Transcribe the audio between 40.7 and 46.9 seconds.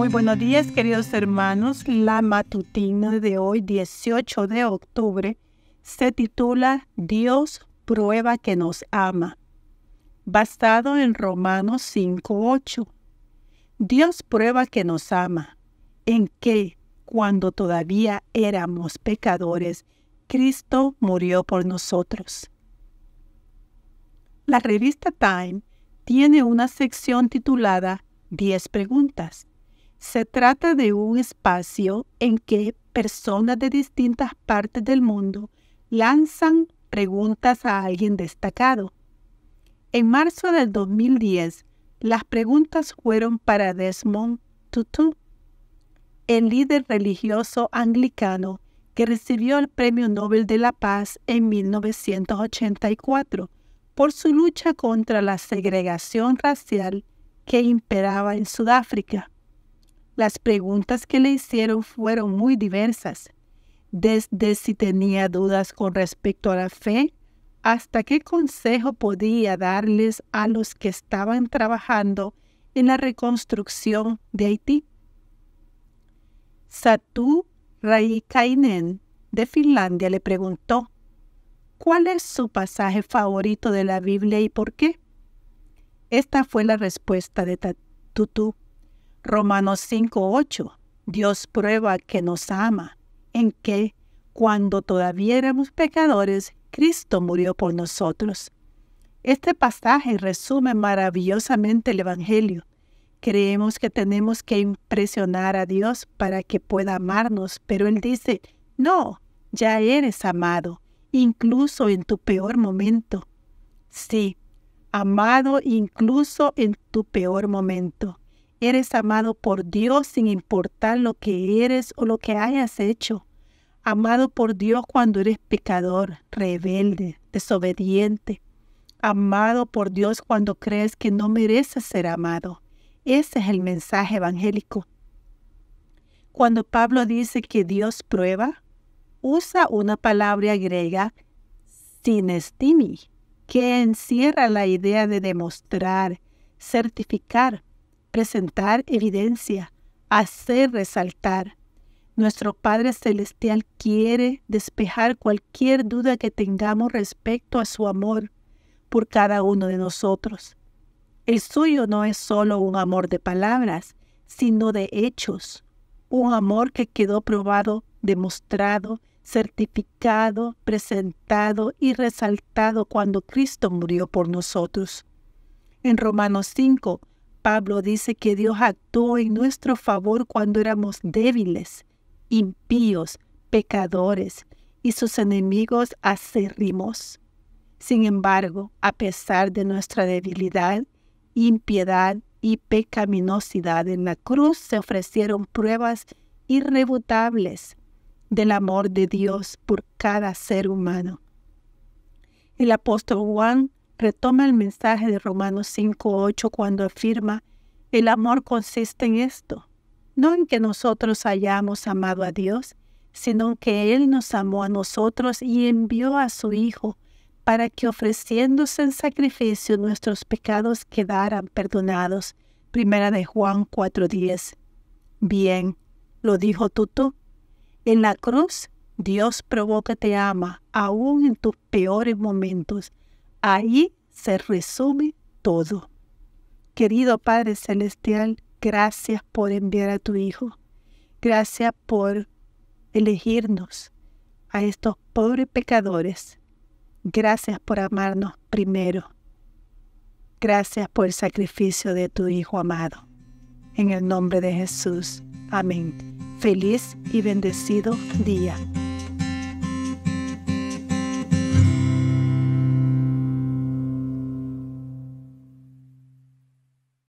2010, las preguntas fueron para Desmond Tutu, el líder